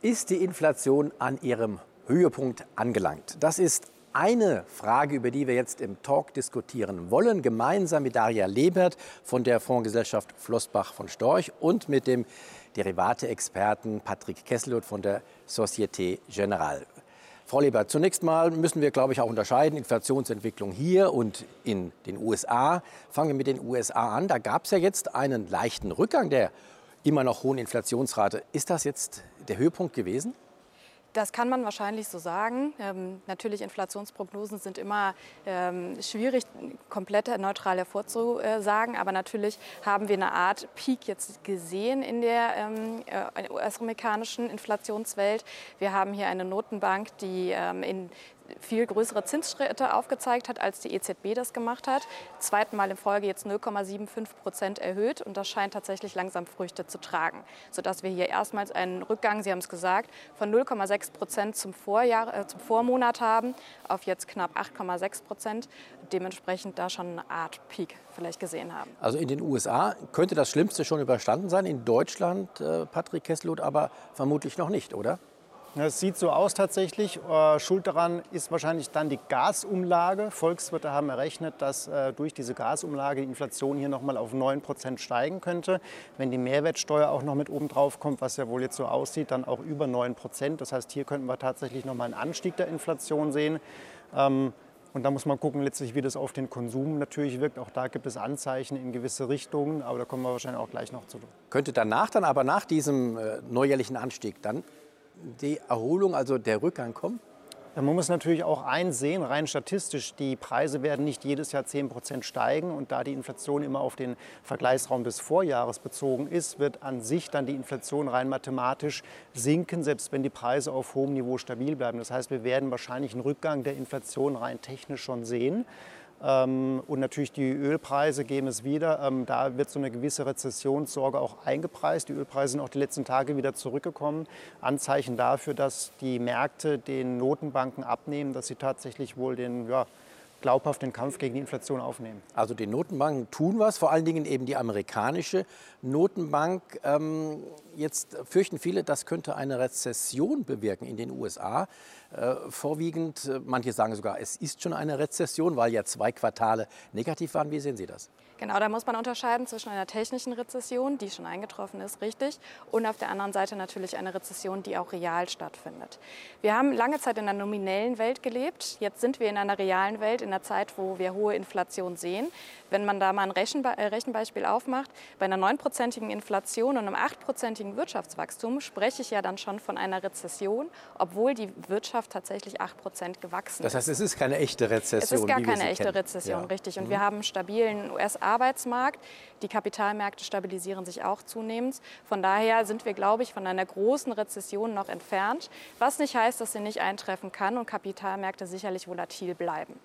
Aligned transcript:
Ist 0.00 0.30
die 0.30 0.44
Inflation 0.44 1.10
an 1.18 1.40
ihrem 1.42 1.80
Höhepunkt 2.06 2.64
angelangt? 2.76 3.36
Das 3.40 3.58
ist 3.58 3.90
eine 4.12 4.62
Frage, 4.68 5.16
über 5.16 5.32
die 5.32 5.48
wir 5.48 5.56
jetzt 5.56 5.80
im 5.80 6.00
Talk 6.02 6.32
diskutieren 6.34 7.10
wollen, 7.10 7.42
gemeinsam 7.42 8.04
mit 8.04 8.14
Daria 8.14 8.46
Lebert 8.46 8.96
von 9.24 9.42
der 9.42 9.58
Fondsgesellschaft 9.58 10.32
Flossbach 10.36 10.92
von 10.92 11.08
Storch 11.08 11.50
und 11.58 11.88
mit 11.88 12.06
dem 12.06 12.26
Derivate-Experten 12.76 14.00
Patrick 14.00 14.44
Kesselot 14.44 14.84
von 14.84 15.02
der 15.02 15.20
Societe 15.46 16.20
Generale. 16.28 16.86
Frau 17.44 17.58
Lebert, 17.58 17.90
zunächst 17.90 18.22
mal 18.22 18.52
müssen 18.52 18.80
wir, 18.80 18.92
glaube 18.92 19.14
ich, 19.14 19.20
auch 19.20 19.28
unterscheiden, 19.28 19.76
Inflationsentwicklung 19.76 20.70
hier 20.70 21.12
und 21.12 21.44
in 21.64 21.90
den 22.06 22.18
USA. 22.18 22.84
Fangen 23.10 23.30
wir 23.30 23.34
mit 23.34 23.48
den 23.48 23.66
USA 23.66 24.14
an. 24.14 24.28
Da 24.28 24.38
gab 24.38 24.66
es 24.66 24.70
ja 24.70 24.78
jetzt 24.78 25.16
einen 25.16 25.50
leichten 25.50 25.90
Rückgang 25.90 26.30
der 26.30 26.52
immer 27.04 27.24
noch 27.24 27.42
hohen 27.42 27.58
Inflationsrate. 27.58 28.42
Ist 28.52 28.70
das 28.70 28.84
jetzt 28.84 29.22
der 29.48 29.56
Höhepunkt 29.56 29.94
gewesen? 29.94 30.34
Das 31.14 31.32
kann 31.32 31.48
man 31.48 31.64
wahrscheinlich 31.64 32.06
so 32.06 32.18
sagen. 32.18 32.74
Ähm, 32.78 33.22
natürlich, 33.26 33.62
Inflationsprognosen 33.62 34.58
sind 34.58 34.76
immer 34.76 35.14
ähm, 35.46 36.00
schwierig, 36.02 36.44
komplett 36.90 37.36
neutral 37.38 37.78
hervorzusagen. 37.78 38.94
Aber 38.94 39.10
natürlich 39.10 39.58
haben 39.84 40.08
wir 40.08 40.14
eine 40.16 40.32
Art 40.32 40.68
Peak 40.74 41.08
jetzt 41.08 41.42
gesehen 41.44 42.02
in 42.02 42.20
der 42.20 42.54
ähm, 42.56 43.02
äh, 43.06 43.50
US-amerikanischen 43.50 44.50
Inflationswelt. 44.50 45.44
Wir 45.78 45.92
haben 45.92 46.12
hier 46.12 46.28
eine 46.28 46.44
Notenbank, 46.44 47.16
die 47.18 47.52
ähm, 47.52 47.82
in 47.82 48.10
viel 48.60 48.86
größere 48.86 49.24
Zinsschritte 49.24 49.94
aufgezeigt 49.94 50.48
hat, 50.48 50.60
als 50.60 50.80
die 50.80 50.92
EZB 50.94 51.34
das 51.34 51.52
gemacht 51.52 51.86
hat. 51.86 52.06
Zweiten 52.38 52.76
Mal 52.76 52.90
in 52.90 52.96
Folge 52.96 53.26
jetzt 53.26 53.46
0,75 53.46 54.26
Prozent 54.42 54.78
erhöht 54.78 55.20
und 55.22 55.36
das 55.36 55.48
scheint 55.48 55.72
tatsächlich 55.74 56.14
langsam 56.14 56.46
Früchte 56.46 56.86
zu 56.86 56.98
tragen, 56.98 57.44
sodass 57.70 58.02
wir 58.02 58.10
hier 58.10 58.28
erstmals 58.28 58.72
einen 58.72 59.02
Rückgang, 59.02 59.42
Sie 59.42 59.50
haben 59.50 59.58
es 59.58 59.68
gesagt, 59.68 60.10
von 60.34 60.52
0,6 60.52 61.12
Prozent 61.12 61.56
zum, 61.56 61.72
äh, 61.72 62.46
zum 62.46 62.60
Vormonat 62.60 63.20
haben 63.20 63.54
auf 63.86 64.04
jetzt 64.04 64.28
knapp 64.28 64.56
8,6 64.56 65.22
Prozent. 65.22 65.68
Dementsprechend 66.12 66.78
da 66.78 66.88
schon 66.88 67.06
eine 67.06 67.30
Art 67.30 67.60
Peak 67.68 67.96
vielleicht 68.14 68.40
gesehen 68.40 68.74
haben. 68.74 68.90
Also 69.00 69.18
in 69.18 69.28
den 69.28 69.40
USA 69.40 69.94
könnte 70.12 70.34
das 70.34 70.50
Schlimmste 70.50 70.84
schon 70.84 71.00
überstanden 71.00 71.48
sein, 71.48 71.66
in 71.66 71.84
Deutschland, 71.84 72.60
äh, 72.60 72.86
Patrick 72.86 73.24
Kesselot, 73.24 73.60
aber 73.60 73.90
vermutlich 74.14 74.58
noch 74.58 74.68
nicht, 74.68 74.94
oder? 74.94 75.18
Es 75.80 76.00
sieht 76.00 76.16
so 76.16 76.30
aus 76.30 76.54
tatsächlich. 76.54 77.20
Äh, 77.28 77.60
Schuld 77.60 77.86
daran 77.86 78.22
ist 78.32 78.50
wahrscheinlich 78.50 78.90
dann 78.90 79.08
die 79.08 79.18
Gasumlage. 79.28 80.32
Volkswirte 80.32 80.90
haben 80.90 81.08
errechnet, 81.08 81.54
dass 81.58 81.86
äh, 81.86 82.12
durch 82.12 82.34
diese 82.34 82.54
Gasumlage 82.54 83.20
die 83.20 83.28
Inflation 83.28 83.78
hier 83.78 83.88
noch 83.88 84.02
mal 84.02 84.16
auf 84.16 84.32
9 84.32 84.60
Prozent 84.60 85.00
steigen 85.00 85.40
könnte. 85.40 85.80
Wenn 86.16 86.32
die 86.32 86.38
Mehrwertsteuer 86.38 87.10
auch 87.10 87.22
noch 87.22 87.36
mit 87.36 87.48
oben 87.48 87.68
drauf 87.68 88.00
kommt, 88.00 88.20
was 88.20 88.36
ja 88.38 88.48
wohl 88.48 88.60
jetzt 88.60 88.76
so 88.76 88.86
aussieht, 88.86 89.30
dann 89.30 89.44
auch 89.44 89.60
über 89.60 89.86
9 89.86 90.16
Prozent. 90.16 90.60
Das 90.60 90.72
heißt, 90.72 90.90
hier 90.90 91.04
könnten 91.04 91.26
wir 91.26 91.38
tatsächlich 91.38 91.84
noch 91.84 91.94
mal 91.94 92.06
einen 92.06 92.14
Anstieg 92.14 92.56
der 92.56 92.66
Inflation 92.66 93.30
sehen. 93.30 93.60
Ähm, 94.16 94.52
und 94.94 95.04
da 95.04 95.12
muss 95.12 95.26
man 95.26 95.38
gucken, 95.38 95.62
letztlich, 95.62 95.94
wie 95.94 96.00
das 96.00 96.16
auf 96.16 96.32
den 96.32 96.50
Konsum 96.50 96.98
natürlich 96.98 97.40
wirkt. 97.40 97.58
Auch 97.58 97.70
da 97.70 97.86
gibt 97.86 98.06
es 98.06 98.16
Anzeichen 98.16 98.76
in 98.76 98.90
gewisse 98.90 99.28
Richtungen, 99.28 99.82
aber 99.82 99.98
da 99.98 100.04
kommen 100.04 100.24
wir 100.24 100.32
wahrscheinlich 100.32 100.60
auch 100.60 100.70
gleich 100.70 100.90
noch 100.90 101.06
zu. 101.06 101.18
Könnte 101.50 101.72
danach 101.72 102.10
dann 102.10 102.24
aber 102.24 102.42
nach 102.42 102.64
diesem 102.64 103.16
äh, 103.16 103.38
neujährlichen 103.48 103.96
Anstieg 103.96 104.42
dann 104.42 104.64
die 105.40 105.58
Erholung, 105.68 106.14
also 106.14 106.38
der 106.38 106.62
Rückgang 106.62 106.94
kommen? 106.94 107.20
Man 107.80 107.94
muss 107.94 108.08
natürlich 108.08 108.42
auch 108.42 108.64
einsehen, 108.64 109.22
rein 109.22 109.46
statistisch, 109.46 110.12
die 110.14 110.34
Preise 110.34 110.82
werden 110.82 111.04
nicht 111.04 111.24
jedes 111.24 111.52
Jahr 111.52 111.64
10 111.64 111.88
Prozent 111.88 112.24
steigen. 112.24 112.72
Und 112.72 112.90
da 112.90 113.04
die 113.04 113.12
Inflation 113.12 113.62
immer 113.62 113.80
auf 113.80 113.94
den 113.94 114.16
Vergleichsraum 114.42 115.04
des 115.04 115.20
Vorjahres 115.20 115.78
bezogen 115.78 116.26
ist, 116.26 116.58
wird 116.58 116.82
an 116.82 117.02
sich 117.02 117.30
dann 117.30 117.46
die 117.46 117.54
Inflation 117.54 118.08
rein 118.08 118.28
mathematisch 118.28 119.04
sinken, 119.32 119.84
selbst 119.84 120.10
wenn 120.10 120.24
die 120.24 120.30
Preise 120.30 120.72
auf 120.72 120.96
hohem 120.96 121.12
Niveau 121.12 121.38
stabil 121.38 121.76
bleiben. 121.76 121.98
Das 121.98 122.10
heißt, 122.10 122.32
wir 122.32 122.42
werden 122.42 122.72
wahrscheinlich 122.72 123.12
einen 123.12 123.20
Rückgang 123.20 123.62
der 123.62 123.76
Inflation 123.76 124.34
rein 124.34 124.60
technisch 124.60 125.04
schon 125.04 125.24
sehen. 125.24 125.64
Ähm, 126.22 126.82
und 126.86 127.00
natürlich 127.00 127.32
die 127.32 127.50
Ölpreise 127.50 128.24
geben 128.24 128.46
es 128.46 128.64
wieder. 128.64 129.00
Ähm, 129.00 129.26
da 129.26 129.56
wird 129.56 129.70
so 129.70 129.78
eine 129.78 129.90
gewisse 129.90 130.26
Rezessionssorge 130.26 131.20
auch 131.20 131.44
eingepreist. 131.44 132.08
Die 132.08 132.12
Ölpreise 132.12 132.52
sind 132.52 132.60
auch 132.60 132.68
die 132.68 132.78
letzten 132.78 133.04
Tage 133.04 133.36
wieder 133.36 133.54
zurückgekommen. 133.54 134.26
Anzeichen 134.60 135.16
dafür, 135.16 135.54
dass 135.54 135.92
die 136.00 136.18
Märkte 136.18 136.78
den 136.78 137.18
Notenbanken 137.18 137.84
abnehmen, 137.84 138.32
dass 138.32 138.48
sie 138.48 138.56
tatsächlich 138.56 139.16
wohl 139.16 139.36
den 139.36 139.68
ja, 139.68 139.86
glaubhaft 140.40 140.82
den 140.82 140.92
Kampf 140.92 141.18
gegen 141.18 141.34
die 141.34 141.40
Inflation 141.40 141.80
aufnehmen. 141.80 142.22
Also 142.34 142.54
die 142.54 142.66
Notenbanken 142.66 143.30
tun 143.30 143.58
was, 143.58 143.78
vor 143.78 143.90
allen 143.90 144.04
Dingen 144.04 144.24
eben 144.24 144.46
die 144.46 144.56
amerikanische 144.56 145.44
Notenbank. 145.82 146.62
Ähm, 146.84 147.42
jetzt 147.76 148.16
fürchten 148.24 148.58
viele, 148.58 148.84
das 148.84 149.06
könnte 149.06 149.36
eine 149.36 149.58
Rezession 149.58 150.44
bewirken 150.44 150.86
in 150.86 150.96
den 150.96 151.10
USA. 151.10 151.68
Äh, 152.10 152.36
vorwiegend, 152.48 153.26
äh, 153.26 153.40
manche 153.44 153.72
sagen 153.72 153.94
sogar, 153.94 154.20
es 154.20 154.36
ist 154.36 154.62
schon 154.62 154.72
eine 154.72 154.98
Rezession, 154.98 155.56
weil 155.56 155.72
ja 155.72 155.84
zwei 155.84 156.12
Quartale 156.12 156.66
negativ 156.92 157.34
waren. 157.34 157.50
Wie 157.50 157.60
sehen 157.60 157.76
Sie 157.76 157.86
das? 157.86 158.08
Genau, 158.38 158.58
da 158.60 158.68
muss 158.68 158.86
man 158.86 158.94
unterscheiden 158.94 159.48
zwischen 159.48 159.68
einer 159.70 159.86
technischen 159.86 160.32
Rezession, 160.32 160.96
die 160.96 161.10
schon 161.10 161.26
eingetroffen 161.26 161.80
ist, 161.80 162.00
richtig, 162.00 162.38
und 162.70 162.86
auf 162.86 162.96
der 162.96 163.10
anderen 163.10 163.32
Seite 163.32 163.56
natürlich 163.56 163.96
eine 163.96 164.14
Rezession, 164.14 164.62
die 164.62 164.78
auch 164.78 164.92
real 164.92 165.28
stattfindet. 165.28 165.98
Wir 166.40 166.56
haben 166.56 166.72
lange 166.72 167.00
Zeit 167.00 167.18
in 167.18 167.28
einer 167.28 167.38
nominellen 167.38 167.98
Welt 167.98 168.22
gelebt. 168.22 168.76
Jetzt 168.78 169.00
sind 169.00 169.18
wir 169.18 169.28
in 169.28 169.36
einer 169.36 169.58
realen 169.58 169.98
Welt, 169.98 170.22
in 170.28 170.34
einer 170.34 170.42
Zeit, 170.42 170.72
wo 170.76 170.98
wir 170.98 171.14
hohe 171.14 171.34
Inflation 171.34 171.96
sehen. 171.96 172.28
Wenn 172.70 172.84
man 172.84 173.00
da 173.00 173.12
mal 173.12 173.22
ein 173.22 173.30
Rechenbe 173.30 173.70
äh, 173.70 173.86
Rechenbeispiel 173.86 174.44
aufmacht, 174.44 174.90
bei 175.18 175.24
einer 175.24 175.36
neunprozentigen 175.36 176.10
Inflation 176.10 176.76
und 176.76 176.86
einem 176.86 176.94
achtprozentigen 176.94 177.76
Wirtschaftswachstum 177.76 178.60
spreche 178.60 179.02
ich 179.02 179.10
ja 179.10 179.22
dann 179.22 179.38
schon 179.38 179.58
von 179.58 179.78
einer 179.78 180.02
Rezession, 180.02 180.68
obwohl 180.98 181.34
die 181.34 181.50
Wirtschaft 181.68 182.12
tatsächlich 182.12 182.60
acht 182.60 182.76
Prozent 182.76 183.20
gewachsen 183.20 183.62
ist. 183.62 183.64
Das 183.64 183.74
heißt, 183.74 183.88
es 183.88 184.00
ist 184.00 184.16
keine 184.16 184.38
echte 184.38 184.70
Rezession. 184.70 185.02
Es 185.02 185.12
ist 185.12 185.26
gar 185.26 185.40
keine 185.40 185.68
echte 185.68 185.84
kennen. 185.84 185.96
Rezession, 185.96 186.42
ja. 186.42 186.46
richtig. 186.46 186.78
Und 186.78 186.86
mhm. 186.86 186.90
wir 186.90 187.00
haben 187.00 187.16
einen 187.16 187.22
stabilen 187.22 187.90
US-Arbeitsmarkt. 187.90 189.00
Die 189.42 189.48
Kapitalmärkte 189.48 190.24
stabilisieren 190.24 190.84
sich 190.84 191.02
auch 191.04 191.22
zunehmend. 191.22 191.80
Von 192.04 192.22
daher 192.22 192.66
sind 192.66 192.84
wir, 192.84 192.92
glaube 192.92 193.22
ich, 193.22 193.32
von 193.32 193.46
einer 193.46 193.64
großen 193.64 194.12
Rezession 194.12 194.74
noch 194.74 194.88
entfernt. 194.88 195.48
Was 195.78 195.98
nicht 195.98 196.14
heißt, 196.14 196.40
dass 196.40 196.52
sie 196.52 196.60
nicht 196.60 196.80
eintreffen 196.80 197.32
kann 197.32 197.56
und 197.56 197.66
Kapitalmärkte 197.66 198.46
sicherlich 198.46 198.88
volatil 198.88 199.34
bleiben. 199.34 199.78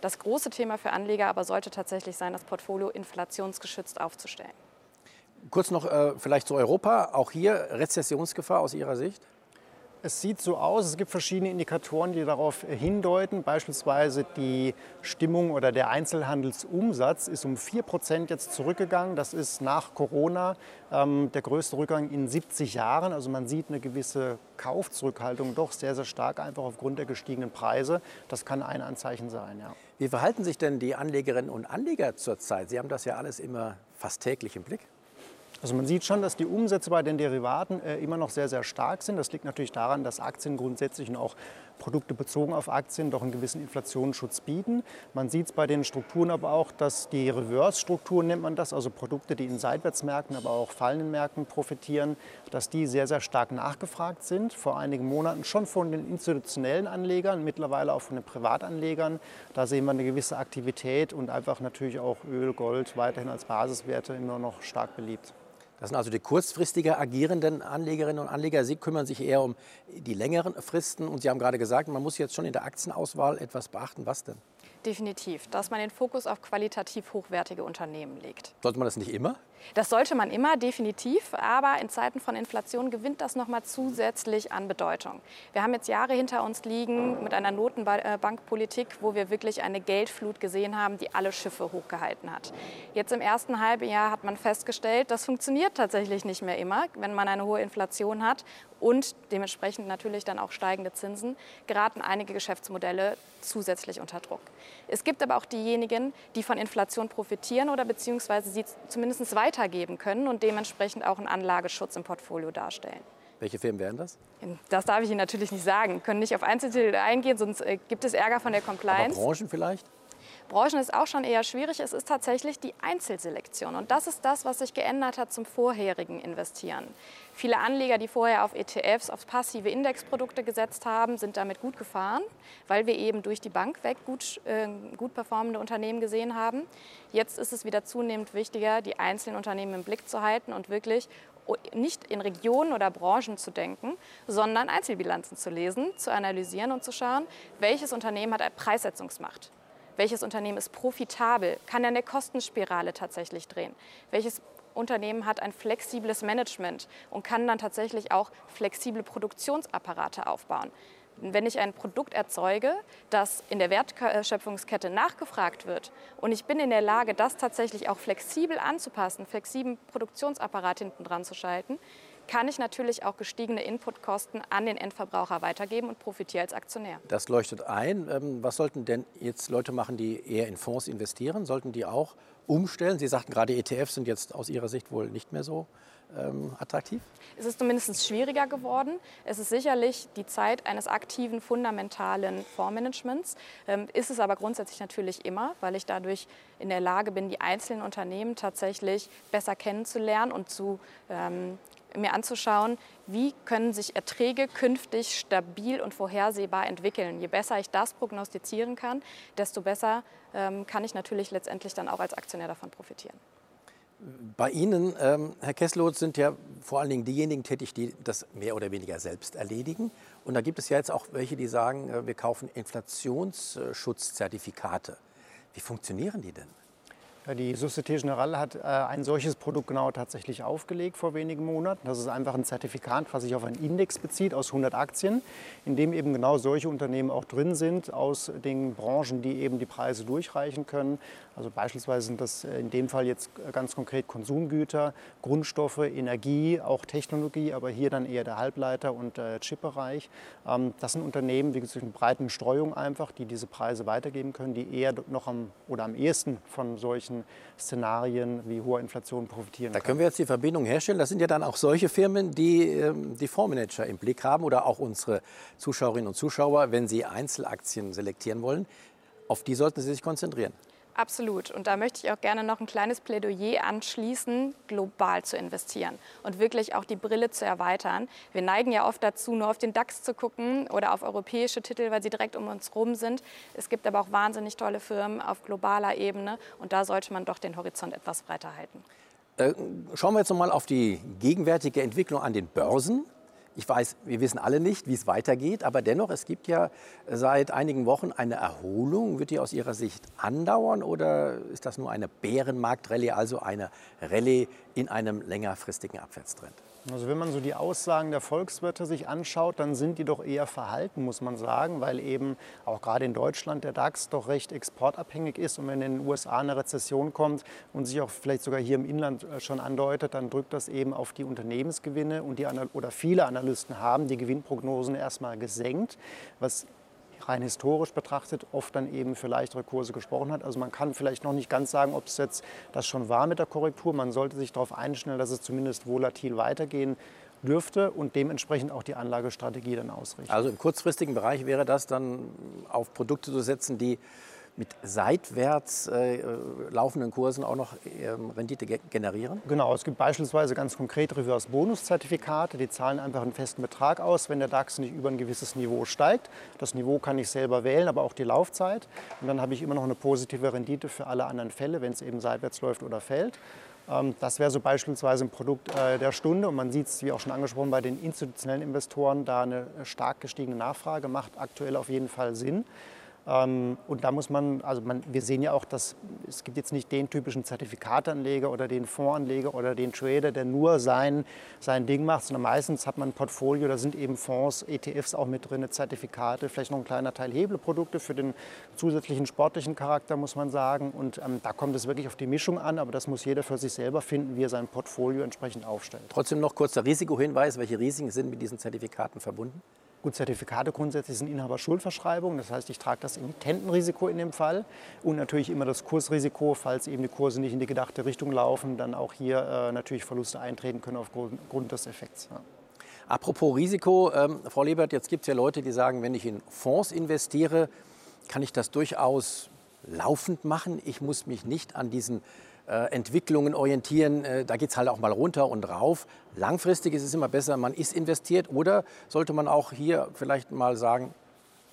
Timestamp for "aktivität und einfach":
60.36-61.60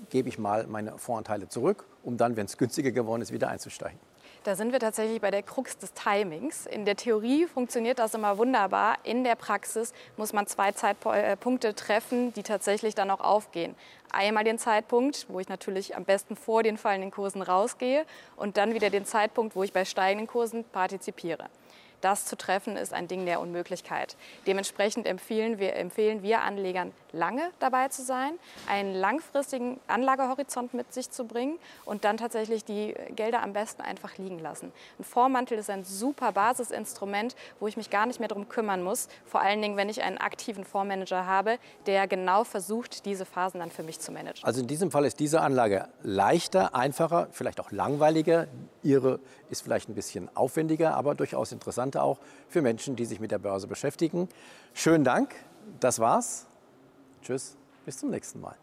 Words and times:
gebe 0.10 0.30
ich 0.30 0.38
mal 0.38 0.68
meine 0.68 0.98
Voranteile 0.98 1.50
zurück, 1.50 1.86
um 2.04 2.18
dann, 2.18 2.36
wenn 2.38 2.46
es 2.46 2.58
günstiger 2.58 2.92
geworden 2.92 3.22
ist, 3.22 3.32
wieder 3.32 3.50
einzusteigen. 3.50 4.00
Da 4.48 4.56
sind 4.56 4.72
wir 4.72 4.80
tatsächlich 4.80 5.20
bei 5.20 5.30
der 5.30 5.44
Krux 5.44 5.78
des 5.78 5.92
Timings. 5.92 6.68
In 6.68 6.86
der 6.86 6.96
Theorie 6.96 7.48
funktioniert 7.48 8.00
das 8.00 8.14
immer 8.14 8.38
wunderbar. 8.38 8.96
In 9.04 9.26
der 9.26 9.36
Praxis 9.36 9.92
muss 10.16 10.32
man 10.32 10.48
zwei 10.48 10.72
Zeitpunkte 10.72 11.76
treffen, 11.76 12.32
die 12.32 12.44
tatsächlich 12.44 12.96
dann 12.96 13.12
auch 13.12 13.20
aufgehen. 13.20 13.76
Einmal 14.10 14.46
den 14.46 14.58
Zeitpunkt, 14.58 15.26
wo 15.28 15.42
ich 15.42 15.50
natürlich 15.50 15.98
am 15.98 16.06
besten 16.06 16.38
vor 16.38 16.64
den 16.64 16.78
fallenden 16.78 17.12
Kursen 17.12 17.42
rausgehe 17.42 18.06
und 18.38 18.56
dann 18.56 18.74
wieder 18.74 18.90
den 18.90 19.04
Zeitpunkt, 19.04 19.54
wo 19.54 19.64
ich 19.64 19.74
bei 19.74 19.84
steigenden 19.84 20.28
Kursen 20.28 20.64
partizipiere. 20.64 21.50
Das 22.02 22.26
zu 22.26 22.38
treffen 22.38 22.78
ist 22.78 22.94
ein 22.94 23.08
Ding 23.08 23.26
der 23.26 23.40
Unmöglichkeit. 23.40 24.16
Dementsprechend 24.46 25.08
empfehlen 25.08 25.58
wir, 25.58 25.76
empfehlen 25.76 26.22
wir 26.22 26.42
Anlegern, 26.42 26.92
lange 27.12 27.50
dabei 27.60 27.88
zu 27.88 28.04
sein, 28.04 28.34
einen 28.68 28.94
langfristigen 28.94 29.80
Anlagehorizont 29.88 30.74
mit 30.74 30.94
sich 30.94 31.10
zu 31.10 31.26
bringen 31.26 31.58
und 31.86 32.04
dann 32.04 32.18
tatsächlich 32.18 32.64
die 32.64 32.94
Gelder 33.16 33.42
am 33.42 33.54
besten 33.54 33.82
einfach 33.82 34.18
liegen 34.18 34.40
lassen. 34.40 34.72
Ein 35.00 35.04
Vormantel 35.04 35.58
ist 35.58 35.70
ein 35.70 35.84
super 35.84 36.32
Basisinstrument, 36.32 37.36
wo 37.60 37.68
ich 37.68 37.78
mich 37.78 37.90
gar 37.90 38.06
nicht 38.06 38.20
mehr 38.20 38.30
darum 38.30 38.48
kümmern 38.48 38.84
muss, 38.84 39.08
vor 39.26 39.42
allen 39.42 39.62
Dingen, 39.62 39.78
wenn 39.78 39.90
ich 39.90 40.04
einen 40.04 40.18
aktiven 40.18 40.64
Fondsmanager 40.64 41.26
habe, 41.26 41.58
der 41.88 42.08
genau 42.08 42.44
versucht, 42.44 43.06
diese 43.06 43.26
Phasen 43.26 43.60
dann 43.60 43.72
für 43.72 43.84
mich 43.84 44.00
zu 44.00 44.12
managen. 44.12 44.44
Also 44.44 44.62
in 44.62 44.68
diesem 44.68 44.92
Fall 44.92 45.06
ist 45.06 45.20
diese 45.20 45.42
Anlage 45.42 45.88
leichter, 46.04 46.76
einfacher, 46.76 47.28
vielleicht 47.32 47.60
auch 47.60 47.72
langweiliger. 47.72 48.48
Ihre 48.84 49.20
ist 49.50 49.62
vielleicht 49.62 49.90
ein 49.90 49.96
bisschen 49.96 50.30
aufwendiger, 50.36 50.94
aber 50.96 51.16
durchaus 51.16 51.52
interessanter 51.88 52.04
auch 52.04 52.20
für 52.50 52.62
Menschen, 52.62 52.96
die 52.96 53.06
sich 53.06 53.20
mit 53.20 53.32
der 53.32 53.40
Börse 53.40 53.68
beschäftigen. 53.68 54.30
Schönen 54.74 55.04
Dank, 55.04 55.36
das 55.80 56.00
war's. 56.00 56.46
Tschüss, 57.22 57.56
bis 57.86 57.98
zum 57.98 58.10
nächsten 58.10 58.40
Mal. 58.40 58.56